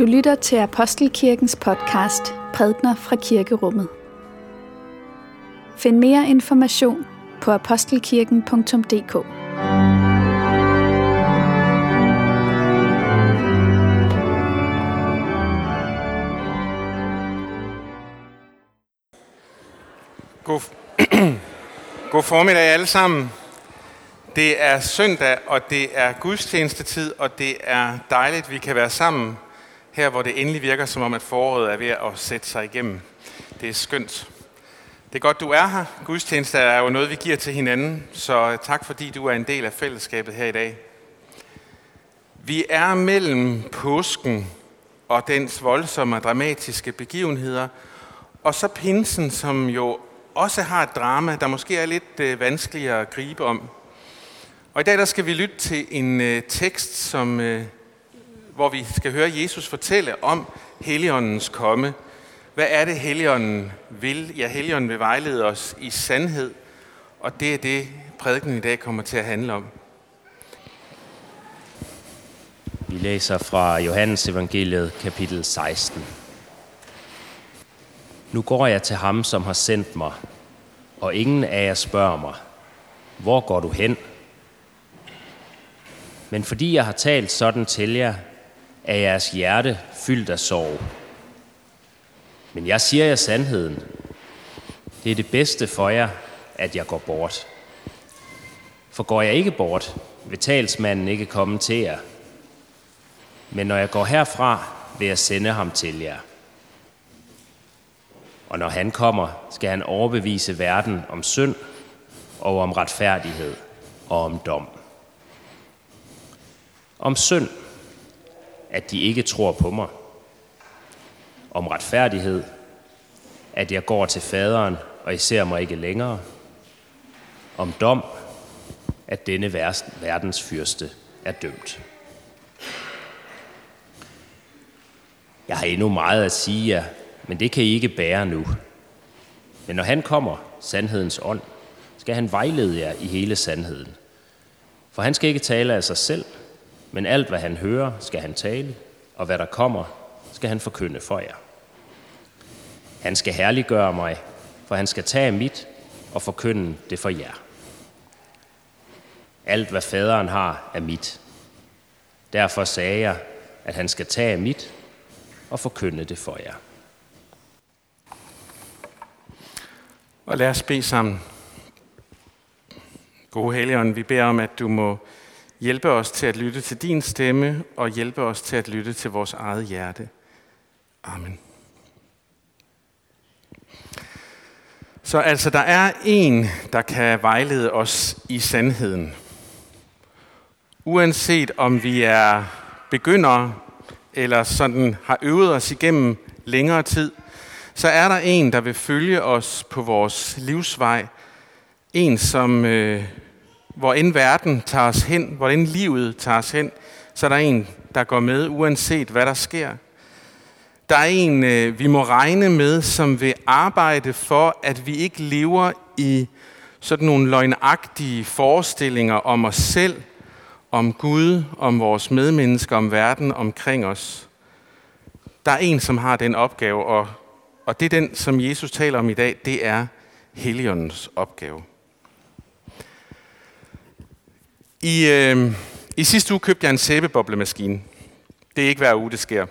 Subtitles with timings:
[0.00, 3.88] Du lytter til Apostelkirkens podcast Prædner fra Kirkerummet.
[5.76, 7.06] Find mere information
[7.40, 9.12] på apostelkirken.dk.
[20.44, 20.60] God,
[22.12, 23.32] God formiddag alle sammen.
[24.36, 28.90] Det er søndag, og det er gudstjenestetid, og det er dejligt, at vi kan være
[28.90, 29.38] sammen
[30.00, 33.00] her, hvor det endelig virker som om, at foråret er ved at sætte sig igennem.
[33.60, 34.28] Det er skønt.
[35.12, 35.84] Det er godt, du er her.
[36.04, 39.64] Gudstjeneste er jo noget, vi giver til hinanden, så tak fordi du er en del
[39.64, 40.76] af fællesskabet her i dag.
[42.44, 44.46] Vi er mellem påsken
[45.08, 47.68] og dens voldsomme og dramatiske begivenheder,
[48.44, 49.98] og så pinsen, som jo
[50.34, 53.62] også har et drama, der måske er lidt øh, vanskeligere at gribe om.
[54.74, 57.64] Og i dag der skal vi lytte til en øh, tekst, som, øh,
[58.60, 60.46] hvor vi skal høre Jesus fortælle om
[60.80, 61.94] Helligåndens komme.
[62.54, 64.36] Hvad er det, Helligånden vil?
[64.36, 66.54] Ja, Helligånden vil vejlede os i sandhed,
[67.20, 67.88] og det er det,
[68.18, 69.66] prædiken i dag kommer til at handle om.
[72.88, 76.04] Vi læser fra Johannes evangeliet kapitel 16.
[78.32, 80.12] Nu går jeg til ham, som har sendt mig,
[81.00, 82.34] og ingen af jer spørger mig,
[83.18, 83.96] hvor går du hen?
[86.30, 88.14] Men fordi jeg har talt sådan til jer,
[88.84, 90.80] er jeres hjerte fyldt af sorg.
[92.52, 93.82] Men jeg siger jer sandheden.
[95.04, 96.08] Det er det bedste for jer,
[96.54, 97.46] at jeg går bort.
[98.90, 101.98] For går jeg ikke bort, vil talsmanden ikke komme til jer.
[103.50, 104.64] Men når jeg går herfra,
[104.98, 106.18] vil jeg sende ham til jer.
[108.48, 111.54] Og når han kommer, skal han overbevise verden om synd
[112.40, 113.56] og om retfærdighed
[114.08, 114.68] og om dom.
[116.98, 117.48] Om synd,
[118.70, 119.86] at de ikke tror på mig.
[121.50, 122.42] Om retfærdighed,
[123.52, 126.20] at jeg går til faderen, og I ser mig ikke længere.
[127.56, 128.04] Om dom,
[129.08, 129.52] at denne
[130.00, 130.90] verdens fyrste
[131.24, 131.80] er dømt.
[135.48, 136.84] Jeg har endnu meget at sige jer,
[137.28, 138.46] men det kan I ikke bære nu.
[139.66, 141.40] Men når han kommer, sandhedens ånd,
[141.98, 143.96] skal han vejlede jer i hele sandheden.
[144.90, 146.24] For han skal ikke tale af sig selv,
[146.92, 148.76] men alt hvad han hører, skal han tale,
[149.16, 149.84] og hvad der kommer,
[150.32, 151.34] skal han forkynde for jer.
[153.02, 154.16] Han skal herliggøre mig,
[154.66, 155.68] for han skal tage mit
[156.14, 157.32] og forkynde det for jer.
[159.46, 161.20] Alt hvad faderen har, er mit.
[162.32, 163.16] Derfor sagde jeg,
[163.64, 164.74] at han skal tage mit
[165.50, 166.54] og forkynde det for jer.
[170.26, 171.20] Og lad os bede sammen.
[173.30, 174.98] Gode Helligånd, vi beder om, at du må
[175.60, 179.10] hjælpe os til at lytte til din stemme og hjælpe os til at lytte til
[179.10, 180.08] vores eget hjerte.
[181.04, 181.38] Amen.
[185.02, 189.14] Så altså, der er en, der kan vejlede os i sandheden.
[190.84, 192.44] Uanset om vi er
[192.90, 193.54] begyndere
[194.14, 197.12] eller sådan har øvet os igennem længere tid,
[197.74, 201.06] så er der en, der vil følge os på vores livsvej.
[201.92, 203.04] En, som, øh,
[203.74, 206.70] hvor end verden tager os hen, hvor end livet tager os hen,
[207.14, 209.70] så er der en, der går med, uanset hvad der sker.
[210.88, 215.22] Der er en, øh, vi må regne med, som vil arbejde for, at vi ikke
[215.22, 216.28] lever i
[216.80, 220.02] sådan nogle løgnagtige forestillinger om os selv,
[220.70, 224.28] om Gud, om vores medmennesker, om verden omkring os.
[225.46, 227.06] Der er en, som har den opgave, og
[227.70, 229.86] og det er den, som Jesus taler om i dag, det er
[230.32, 231.62] Helligåndens opgave.
[234.82, 235.52] I, øh,
[235.96, 237.80] I sidste uge købte jeg en sæbeboblemaskine.
[238.56, 239.46] Det er ikke hver uge, det sker.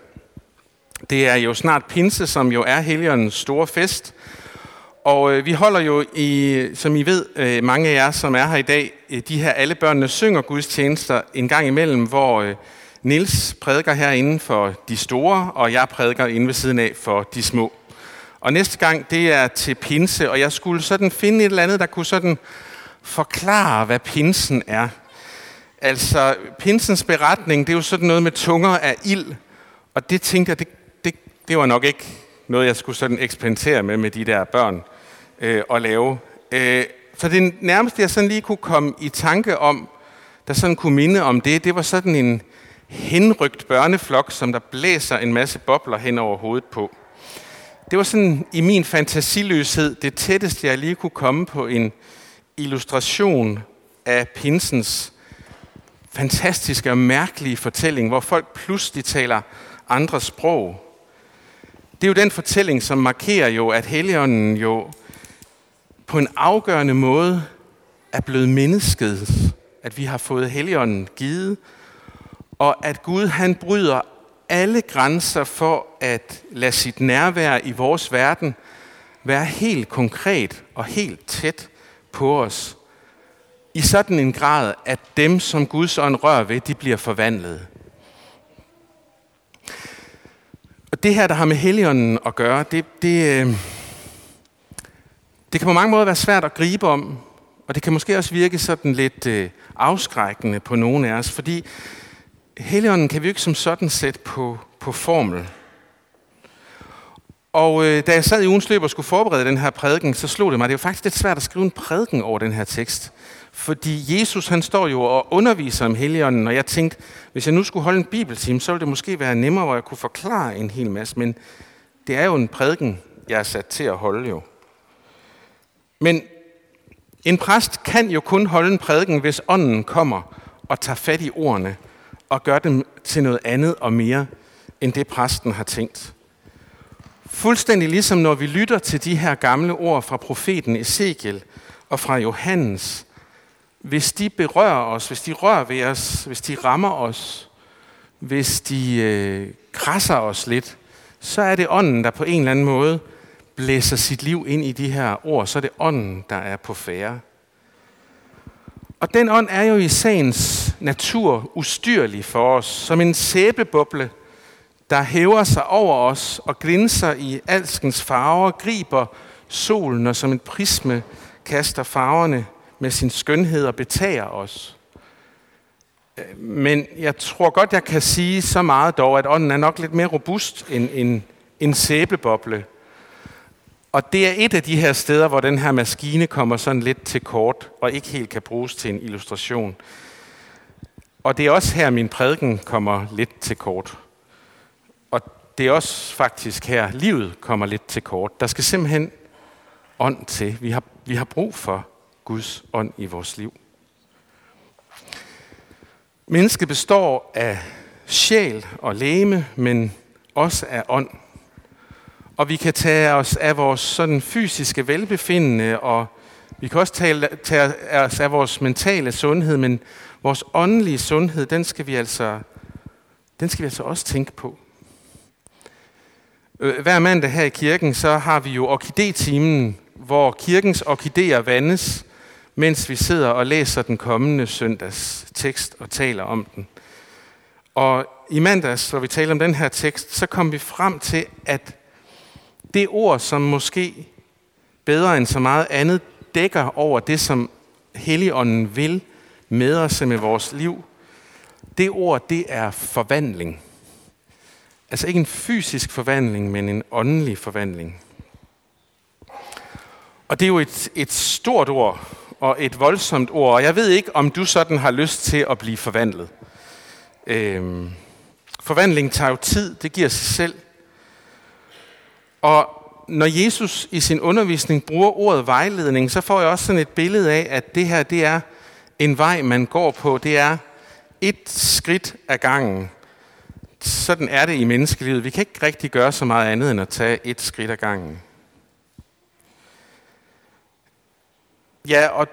[1.10, 4.14] Det er jo snart pinse, som jo er Helligåndens store fest.
[5.06, 8.48] Og øh, vi holder jo, i, som I ved, øh, mange af jer, som er
[8.48, 12.42] her i dag, øh, de her alle børnene synger Guds tjenester en gang imellem, hvor
[12.42, 12.56] øh,
[13.04, 17.44] Nils prædiker herinde for de store, og jeg prædiker inde ved siden af for de
[17.44, 17.74] små.
[18.40, 21.80] Og næste gang, det er til pinse, og jeg skulle sådan finde et eller andet,
[21.80, 22.38] der kunne sådan
[23.02, 24.88] forklare, hvad pinsen er.
[25.82, 29.26] Altså, pinsens beretning, det er jo sådan noget med tunger af ild,
[29.94, 30.68] og det tænkte jeg, det,
[31.06, 31.16] det,
[31.48, 32.06] det var nok ikke
[32.48, 34.84] noget, jeg skulle sådan eksperimentere med med de der børn
[35.40, 36.20] øh, og lave.
[36.52, 36.86] Øh,
[37.18, 39.90] for det nærmeste, jeg sådan lige kunne komme i tanke om,
[40.48, 42.42] der sådan kunne minde om det, det var sådan en
[42.88, 46.96] henrygt børneflok, som der blæser en masse bobler hen over hovedet på.
[47.92, 51.92] Det var sådan i min fantasiløshed det tætteste, jeg lige kunne komme på en
[52.58, 53.60] illustration
[54.06, 55.14] af pinsens
[56.12, 59.42] fantastiske og mærkelige fortælling, hvor folk pludselig taler
[59.90, 60.86] andre sprog.
[61.92, 64.92] Det er jo den fortælling, som markerer jo, at Helligånden jo
[66.08, 67.44] på en afgørende måde
[68.12, 69.30] er blevet mennesket.
[69.84, 71.58] At vi har fået Helligånden givet,
[72.60, 74.02] og at Gud han bryder
[74.50, 78.56] alle grænser for at lade sit nærvær i vores verden
[79.24, 81.70] være helt konkret og helt tæt
[82.12, 82.78] på os.
[83.74, 87.68] I sådan en grad, at dem, som Guds ånd rører ved, de bliver forvandlet.
[90.92, 93.48] Og det her, der har med Helligånden at gøre, det, det, øh,
[95.54, 97.18] det kan på mange måder være svært at gribe om,
[97.68, 101.66] og det kan måske også virke sådan lidt øh, afskrækkende på nogen af os, fordi
[102.58, 105.50] Helligånden kan vi jo ikke som sådan sætte på, på formel.
[107.54, 110.28] Og øh, da jeg sad i ugens løb og skulle forberede den her prædiken, så
[110.28, 112.54] slog det mig, det er jo faktisk lidt svært at skrive en prædiken over den
[112.54, 113.12] her tekst.
[113.52, 116.98] Fordi Jesus han står jo og underviser om Helligånden, og jeg tænkte,
[117.32, 119.84] hvis jeg nu skulle holde en bibeltime, så ville det måske være nemmere, hvor jeg
[119.84, 121.20] kunne forklare en hel masse.
[121.20, 121.36] Men
[122.08, 123.00] det er jo en prædiken,
[123.30, 124.42] jeg er sat til at holde jo.
[126.02, 126.22] Men
[127.26, 130.36] en præst kan jo kun holde en prædiken, hvis ånden kommer
[130.70, 131.76] og tager fat i ordene
[132.30, 134.26] og gør dem til noget andet og mere,
[134.82, 136.14] end det præsten har tænkt.
[137.32, 141.44] Fuldstændig ligesom når vi lytter til de her gamle ord fra profeten Ezekiel
[141.90, 143.06] og fra Johannes.
[143.80, 147.50] Hvis de berører os, hvis de rører ved os, hvis de rammer os,
[148.20, 150.78] hvis de øh, krasser os lidt,
[151.20, 153.00] så er det ånden, der på en eller anden måde
[153.56, 155.48] blæser sit liv ind i de her ord.
[155.48, 157.20] Så er det ånden, der er på færre.
[159.00, 164.10] Og den ånd er jo i sagens natur ustyrlig for os, som en sæbeboble,
[164.90, 169.06] der hæver sig over os og glinser i alskens farver, griber
[169.48, 171.04] solen og som et prisme
[171.46, 172.46] kaster farverne
[172.80, 174.78] med sin skønhed og betager os.
[176.18, 179.80] Øh, men jeg tror godt, jeg kan sige så meget dog, at ånden er nok
[179.80, 181.24] lidt mere robust end en,
[181.60, 182.66] en sæbeboble.
[183.92, 187.04] Og det er et af de her steder, hvor den her maskine kommer sådan lidt
[187.04, 189.76] til kort, og ikke helt kan bruges til en illustration.
[191.24, 193.98] Og det er også her, min prædiken kommer lidt til kort.
[195.60, 198.40] Det er også faktisk her, livet kommer lidt til kort.
[198.40, 199.12] Der skal simpelthen
[200.00, 200.58] ånd til.
[200.62, 201.88] Vi har, vi har brug for
[202.26, 203.54] Guds ånd i vores liv.
[206.28, 207.60] Mennesket består af
[208.06, 209.96] sjæl og læme, men
[210.36, 211.10] også af ånd.
[212.38, 216.06] Og vi kan tage os af vores sådan fysiske velbefindende, og
[216.60, 219.80] vi kan også tage, tage os af vores mentale sundhed, men
[220.24, 222.40] vores åndelige sundhed, den skal vi altså,
[223.40, 224.60] den skal vi altså også tænke på.
[226.62, 232.06] Øh, hver mandag her i kirken, så har vi jo orkidetimen, hvor kirkens orkideer vandes,
[232.56, 236.68] mens vi sidder og læser den kommende søndags tekst og taler om den.
[237.76, 241.26] Og i mandags, hvor vi taler om den her tekst, så kom vi frem til,
[241.46, 241.76] at
[242.74, 244.08] det ord, som måske
[244.86, 246.02] bedre end så meget andet
[246.36, 247.50] dækker over det, som
[247.96, 249.02] Helligånden vil
[249.50, 250.84] med os med vores liv,
[251.78, 253.62] det ord, det er forvandling.
[254.92, 258.02] Altså ikke en fysisk forvandling, men en åndelig forvandling.
[260.28, 262.08] Og det er jo et, et stort ord,
[262.40, 265.58] og et voldsomt ord, og jeg ved ikke, om du sådan har lyst til at
[265.58, 266.30] blive forvandlet.
[267.28, 267.92] Øhm,
[268.60, 270.56] forvandling tager jo tid, det giver sig selv.
[272.42, 272.70] Og
[273.08, 277.32] når Jesus i sin undervisning bruger ordet vejledning, så får jeg også sådan et billede
[277.32, 278.42] af, at det her det er
[279.00, 280.18] en vej, man går på.
[280.18, 280.58] Det er
[281.22, 282.90] et skridt ad gangen.
[283.82, 285.24] Sådan er det i menneskelivet.
[285.24, 288.22] Vi kan ikke rigtig gøre så meget andet end at tage et skridt ad gangen.
[291.88, 292.28] Ja, og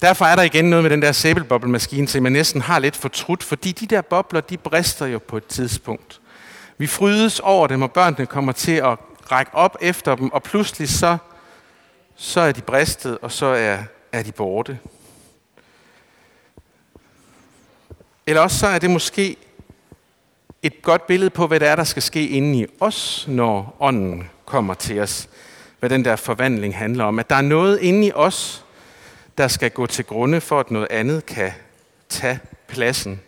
[0.00, 3.42] derfor er der igen noget med den der sæbelboblemaskine, som man næsten har lidt fortrudt,
[3.42, 6.20] fordi de der bobler, de brister jo på et tidspunkt.
[6.78, 8.98] Vi frydes over dem, og børnene kommer til at
[9.32, 11.18] række op efter dem, og pludselig så,
[12.16, 13.78] så er de bristet, og så er,
[14.12, 14.78] er de borte.
[18.26, 19.36] Eller også så er det måske
[20.66, 24.30] et godt billede på, hvad det er, der skal ske inde i os, når ånden
[24.44, 25.28] kommer til os.
[25.80, 27.18] Hvad den der forvandling handler om.
[27.18, 28.64] At der er noget inde i os,
[29.38, 31.52] der skal gå til grunde for, at noget andet kan
[32.08, 33.20] tage pladsen.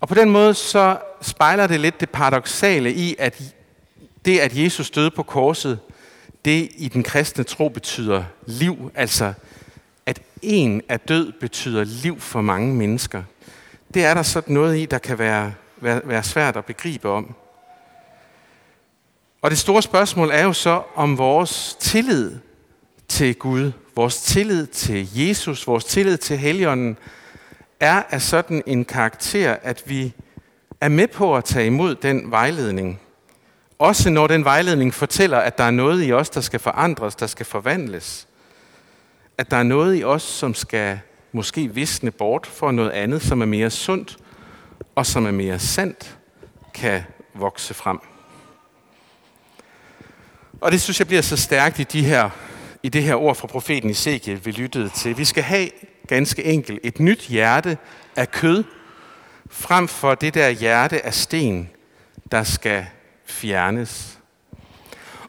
[0.00, 3.42] Og på den måde så spejler det lidt det paradoxale i, at
[4.24, 5.78] det, at Jesus døde på korset,
[6.44, 8.90] det i den kristne tro betyder liv.
[8.94, 9.32] Altså,
[10.06, 13.22] at en er død betyder liv for mange mennesker.
[13.94, 17.34] Det er der sådan noget i, der kan være, være, være svært at begribe om.
[19.42, 22.38] Og det store spørgsmål er jo så, om vores tillid
[23.08, 26.98] til Gud, vores tillid til Jesus, vores tillid til Helligånden,
[27.80, 30.12] er af sådan en karakter, at vi
[30.80, 33.00] er med på at tage imod den vejledning.
[33.78, 37.26] Også når den vejledning fortæller, at der er noget i os, der skal forandres, der
[37.26, 38.28] skal forvandles.
[39.38, 41.00] At der er noget i os, som skal
[41.32, 44.18] måske visne bort for noget andet, som er mere sundt
[44.94, 46.18] og som er mere sandt,
[46.74, 47.02] kan
[47.34, 47.98] vokse frem.
[50.60, 52.30] Og det synes jeg bliver så stærkt i, de her,
[52.82, 55.18] i det her ord fra profeten Ezekiel, vi lyttede til.
[55.18, 55.70] Vi skal have
[56.08, 57.78] ganske enkelt et nyt hjerte
[58.16, 58.64] af kød,
[59.50, 61.70] frem for det der hjerte af sten,
[62.30, 62.86] der skal
[63.26, 64.18] fjernes.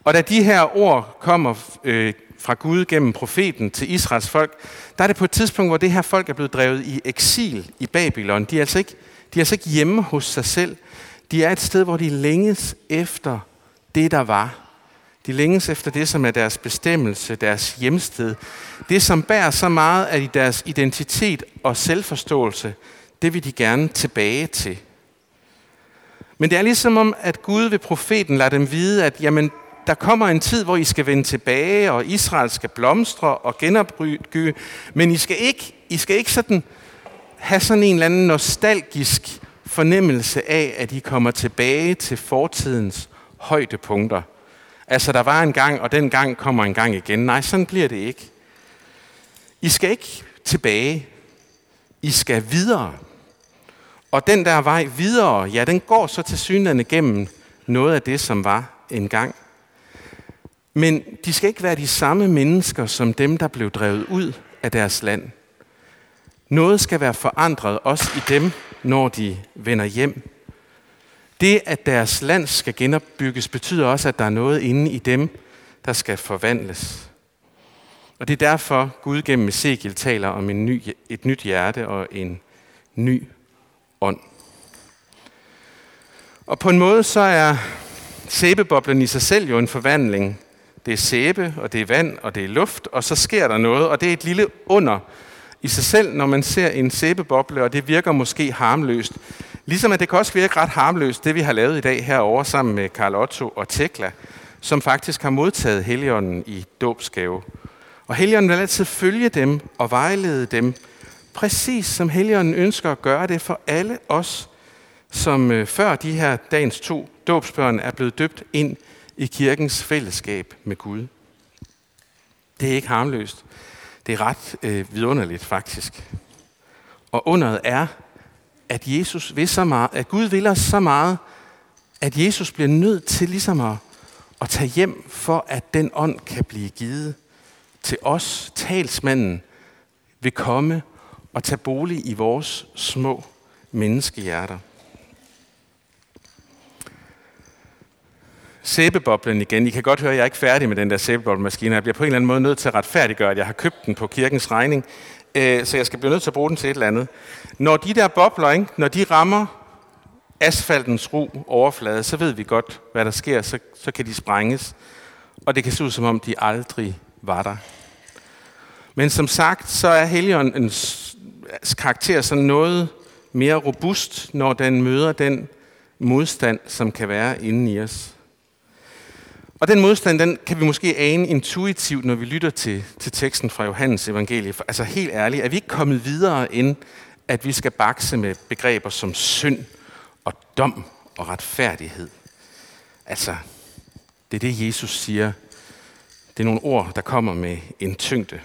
[0.04, 4.53] Og da de her ord kommer øh, fra Gud gennem profeten til Israels folk,
[4.98, 7.72] der er det på et tidspunkt, hvor det her folk er blevet drevet i eksil
[7.79, 8.46] i Babylon.
[8.46, 8.96] De er altså ikke,
[9.34, 10.77] de er altså ikke hjemme hos sig selv.
[11.32, 13.39] De er et sted, hvor de længes efter
[13.96, 14.67] det, der var.
[15.25, 18.36] De længes efter det, som er deres bestemmelse, deres hjemsted.
[18.89, 22.74] Det, som bærer så meget af deres identitet og selvforståelse,
[23.22, 24.77] det vil de gerne tilbage til.
[26.38, 29.51] Men det er ligesom om, at Gud ved profeten lader dem vide, at jamen,
[29.88, 34.53] der kommer en tid, hvor I skal vende tilbage, og Israel skal blomstre og genopbygge,
[34.94, 36.63] men I skal ikke, I skal ikke sådan
[37.38, 44.22] have sådan en eller anden nostalgisk fornemmelse af, at I kommer tilbage til fortidens højdepunkter.
[44.88, 47.20] Altså, der var en gang, og den gang kommer en gang igen.
[47.20, 48.32] Nej, sådan bliver det ikke.
[49.62, 51.08] I skal ikke tilbage.
[52.01, 52.94] I skal videre.
[54.12, 57.27] Og den der vej videre, ja, den går så til synligheden gennem
[57.67, 59.36] noget af det, som var engang.
[60.77, 64.72] Men de skal ikke være de samme mennesker som dem, der blev drevet ud af
[64.72, 65.29] deres land.
[66.50, 68.51] Noget skal være forandret også i dem,
[68.84, 70.29] når de vender hjem.
[71.41, 75.29] Det, at deres land skal genopbygges, betyder også, at der er noget inde i dem,
[75.86, 77.10] der skal forvandles.
[78.19, 82.07] Og det er derfor, Gud gennem Ezekiel taler om en ny, et nyt hjerte og
[82.12, 82.39] en
[82.96, 83.24] ny
[84.01, 84.19] ånd.
[86.48, 87.55] Og på en måde så er
[88.27, 90.39] sæbeboblen i sig selv jo en forvandling.
[90.88, 93.58] Det er sæbe, og det er vand, og det er luft, og så sker der
[93.58, 95.00] noget, og det er et lille under
[95.62, 99.13] i sig selv, når man ser en sæbeboble, og det virker måske harmløst.
[99.65, 102.46] Ligesom at det kan også virke ret harmløst, det vi har lavet i dag herovre
[102.46, 104.12] sammen med Karl Otto og Tekla,
[104.62, 107.41] som faktisk har modtaget Helligånden i dåbsgave.
[108.08, 110.74] Og Helligånden vil altid følge dem og vejlede dem,
[111.34, 114.50] præcis som Helligånden ønsker at gøre det for alle os,
[115.12, 118.77] som øh, før de her dagens to dåbsbørn er blevet døbt ind
[119.18, 121.08] i kirkens fællesskab med Gud.
[122.60, 123.46] Det er ikke harmløst.
[124.06, 126.04] Det er ret øh, vidunderligt faktisk.
[127.12, 127.88] Og underet er,
[128.70, 131.18] at Jesus vil så meget, at Gud vil os så meget,
[132.02, 133.76] at Jesus bliver nødt til ligesom at,
[134.42, 137.16] at tage hjem, for at den ånd kan blive givet
[137.84, 138.52] til os.
[138.56, 139.42] Talsmanden
[140.20, 140.82] vil komme
[141.34, 143.24] og tage bolig i vores små
[143.72, 144.58] menneskehjerter.
[148.68, 149.68] Sæbeboblen igen.
[149.68, 151.76] I kan godt høre, at jeg er ikke færdig med den der sæbeboblemaskine.
[151.76, 153.86] Jeg bliver på en eller anden måde nødt til at retfærdiggøre, at jeg har købt
[153.86, 154.86] den på kirkens regning.
[155.36, 157.08] Øh, så jeg skal blive nødt til at bruge den til et eller andet.
[157.60, 159.46] Når de der bobler, ikke, når de rammer
[160.40, 163.42] asfaltens ro overflade, så ved vi godt, hvad der sker.
[163.42, 164.76] Så, så kan de sprænges.
[165.46, 167.56] Og det kan se ud, som om de aldrig var der.
[168.96, 171.16] Men som sagt, så er Helligåndens
[171.78, 172.88] karakter sådan noget
[173.34, 175.48] mere robust, når den møder den
[176.00, 178.14] modstand, som kan være inde i os.
[179.60, 183.50] Og den modstand, den kan vi måske ane intuitivt, når vi lytter til, til teksten
[183.50, 184.54] fra Johannes evangelie.
[184.68, 186.76] Altså helt ærligt, er vi ikke kommet videre end,
[187.28, 189.66] at vi skal bakse med begreber som synd
[190.26, 190.84] og dom
[191.18, 192.10] og retfærdighed.
[193.06, 193.36] Altså,
[194.32, 195.32] det er det, Jesus siger.
[196.38, 198.40] Det er nogle ord, der kommer med en tyngde.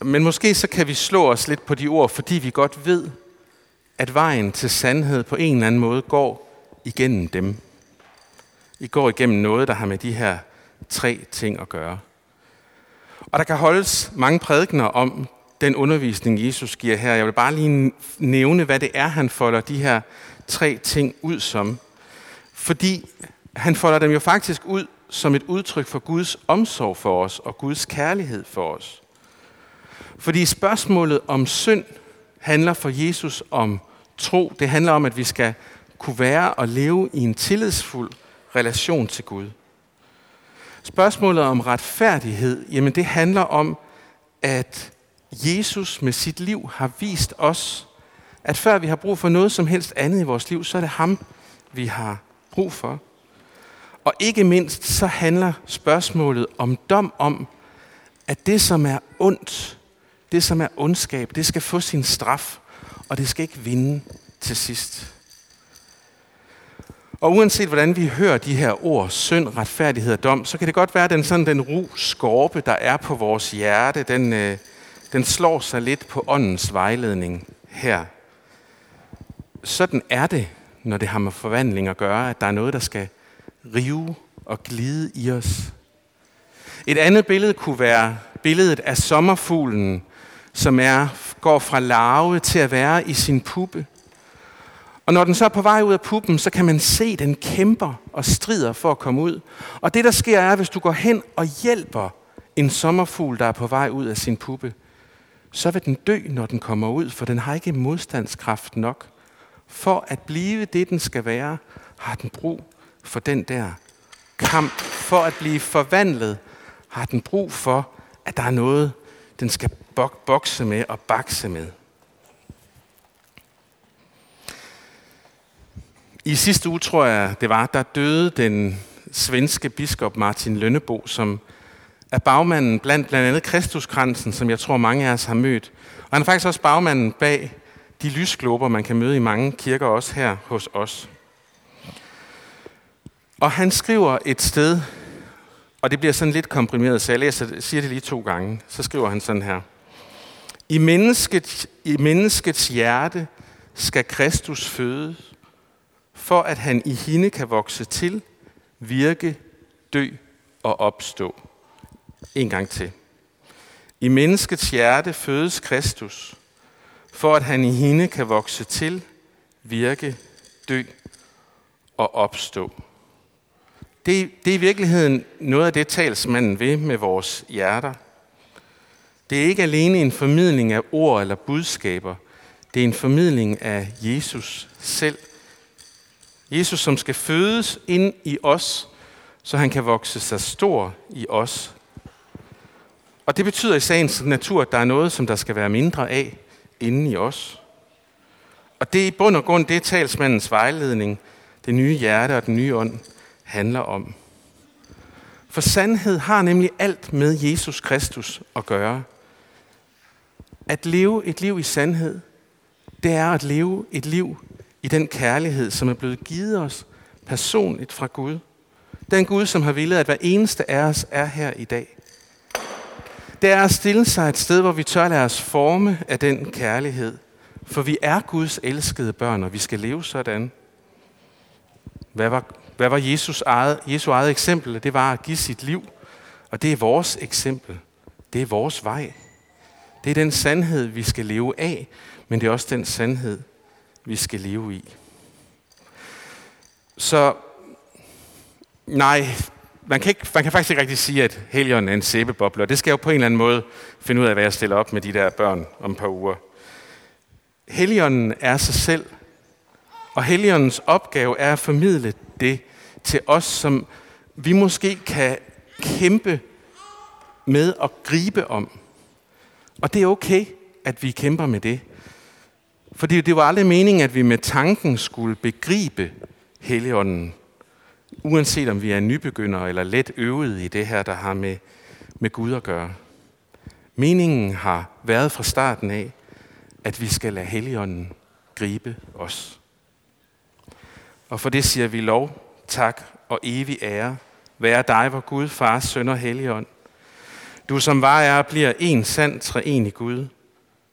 [0.00, 3.10] Men måske så kan vi slå os lidt på de ord, fordi vi godt ved,
[3.98, 6.48] at vejen til sandhed på en eller anden måde går
[6.84, 7.56] igennem dem.
[8.80, 10.38] I går igennem noget, der har med de her
[10.88, 11.98] tre ting at gøre.
[13.20, 15.28] Og der kan holdes mange prædikner om
[15.60, 17.14] den undervisning, Jesus giver her.
[17.14, 20.00] Jeg vil bare lige nævne, hvad det er, han folder de her
[20.46, 21.78] tre ting ud som.
[22.52, 23.08] Fordi
[23.56, 27.58] han folder dem jo faktisk ud som et udtryk for Guds omsorg for os og
[27.58, 29.02] Guds kærlighed for os.
[30.18, 31.84] Fordi spørgsmålet om synd
[32.38, 33.80] handler for Jesus om
[34.18, 34.52] tro.
[34.58, 35.54] Det handler om, at vi skal
[35.98, 38.10] kunne være og leve i en tillidsfuld
[38.58, 39.50] relation til Gud.
[40.82, 43.78] Spørgsmålet om retfærdighed, jamen det handler om,
[44.42, 44.92] at
[45.32, 47.88] Jesus med sit liv har vist os,
[48.44, 50.80] at før vi har brug for noget som helst andet i vores liv, så er
[50.80, 51.18] det ham,
[51.72, 53.00] vi har brug for.
[54.04, 57.46] Og ikke mindst så handler spørgsmålet om dom om,
[58.26, 59.78] at det som er ondt,
[60.32, 62.58] det som er ondskab, det skal få sin straf,
[63.08, 64.00] og det skal ikke vinde
[64.40, 65.14] til sidst.
[67.20, 70.74] Og uanset hvordan vi hører de her ord, synd, retfærdighed og dom, så kan det
[70.74, 74.58] godt være, at den, sådan, den ru skorpe, der er på vores hjerte, den, øh,
[75.12, 78.04] den slår sig lidt på åndens vejledning her.
[79.64, 80.48] Sådan er det,
[80.82, 83.08] når det har med forvandling at gøre, at der er noget, der skal
[83.74, 85.72] rive og glide i os.
[86.86, 90.02] Et andet billede kunne være billedet af sommerfuglen,
[90.52, 91.08] som er,
[91.40, 93.86] går fra larve til at være i sin puppe.
[95.08, 97.18] Og når den så er på vej ud af puppen, så kan man se, at
[97.18, 99.40] den kæmper og strider for at komme ud.
[99.80, 102.08] Og det, der sker, er, hvis du går hen og hjælper
[102.56, 104.74] en sommerfugl, der er på vej ud af sin puppe,
[105.52, 109.06] så vil den dø, når den kommer ud, for den har ikke modstandskraft nok.
[109.66, 111.58] For at blive det, den skal være,
[111.98, 112.74] har den brug
[113.04, 113.70] for den der
[114.38, 114.80] kamp.
[114.80, 116.38] For at blive forvandlet,
[116.88, 117.88] har den brug for,
[118.24, 118.92] at der er noget,
[119.40, 119.70] den skal
[120.26, 121.66] bokse med og bakse med.
[126.28, 128.80] I sidste uge, tror jeg, det var, der døde den
[129.12, 131.40] svenske biskop Martin Lønnebo, som
[132.12, 135.72] er bagmanden blandt blandt andet Kristuskransen, som jeg tror mange af os har mødt.
[136.02, 137.52] Og han er faktisk også bagmanden bag
[138.02, 141.08] de lysglober, man kan møde i mange kirker, også her hos os.
[143.40, 144.80] Og han skriver et sted,
[145.82, 148.60] og det bliver sådan lidt komprimeret, så jeg læser, siger det lige to gange.
[148.68, 149.60] Så skriver han sådan her.
[150.68, 153.26] I menneskets, I menneskets hjerte
[153.74, 155.28] skal Kristus fødes,
[156.18, 158.22] for at han i hende kan vokse til,
[158.78, 159.36] virke,
[159.92, 160.08] dø
[160.62, 161.34] og opstå.
[162.34, 162.92] En gang til.
[164.00, 166.34] I menneskets hjerte fødes Kristus,
[167.12, 169.02] for at han i hende kan vokse til,
[169.62, 170.16] virke,
[170.68, 170.82] dø
[171.96, 172.72] og opstå.
[174.06, 177.94] Det, det er i virkeligheden noget af det, talsmanden ved med vores hjerter.
[179.30, 182.14] Det er ikke alene en formidling af ord eller budskaber.
[182.74, 185.18] Det er en formidling af Jesus selv.
[186.50, 188.88] Jesus, som skal fødes ind i os,
[189.42, 191.74] så han kan vokse sig stor i os.
[193.26, 196.10] Og det betyder i sagens natur, at der er noget, som der skal være mindre
[196.10, 196.38] af
[196.80, 197.60] inden i os.
[198.80, 201.18] Og det er i bund og grund det, talsmandens vejledning,
[201.66, 202.98] det nye hjerte og den nye ånd
[203.42, 204.14] handler om.
[205.50, 209.02] For sandhed har nemlig alt med Jesus Kristus at gøre.
[210.68, 212.20] At leve et liv i sandhed,
[213.02, 214.36] det er at leve et liv
[214.82, 216.86] i den kærlighed, som er blevet givet os
[217.26, 218.38] personligt fra Gud.
[219.10, 221.96] Den Gud, som har villet, at hver eneste af os er her i dag.
[223.42, 226.50] Det er at stille sig et sted, hvor vi tør lade os forme af den
[226.50, 227.18] kærlighed.
[227.62, 230.52] For vi er Guds elskede børn, og vi skal leve sådan.
[232.12, 232.44] Hvad var,
[232.76, 234.82] hvad var Jesus eget, Jesu eget eksempel?
[234.82, 235.88] Det var at give sit liv.
[236.50, 237.78] Og det er vores eksempel.
[238.32, 239.12] Det er vores vej.
[240.04, 241.88] Det er den sandhed, vi skal leve af,
[242.28, 243.38] men det er også den sandhed,
[244.08, 244.94] vi skal leve i.
[246.96, 247.34] Så
[248.86, 249.26] nej,
[249.86, 252.68] man kan, ikke, man kan faktisk ikke rigtig sige, at Helion er en sæbeboble, og
[252.68, 253.62] det skal jeg jo på en eller anden måde
[254.00, 256.34] finde ud af, hvad jeg stiller op med de der børn om et par uger.
[257.68, 259.06] Helionen er sig selv,
[260.14, 262.60] og Helionens opgave er at formidle det
[263.04, 263.86] til os, som
[264.36, 265.38] vi måske kan
[265.80, 266.40] kæmpe
[267.46, 268.78] med at gribe om.
[269.82, 270.46] Og det er okay,
[270.84, 271.80] at vi kæmper med det.
[272.98, 276.10] Fordi det var aldrig meningen, at vi med tanken skulle begribe
[276.60, 277.34] Helligånden,
[278.22, 281.56] uanset om vi er nybegyndere eller let øvede i det her, der har med,
[282.20, 282.94] med Gud at gøre.
[283.96, 286.12] Meningen har været fra starten af,
[286.84, 288.12] at vi skal lade Helligånden
[288.54, 289.60] gribe os.
[291.28, 294.16] Og for det siger vi lov, tak og evig ære,
[294.58, 296.66] være dig, hvor Gud, Far, Søn og Helligånd.
[297.68, 300.26] Du som var er bliver en sand træenig Gud,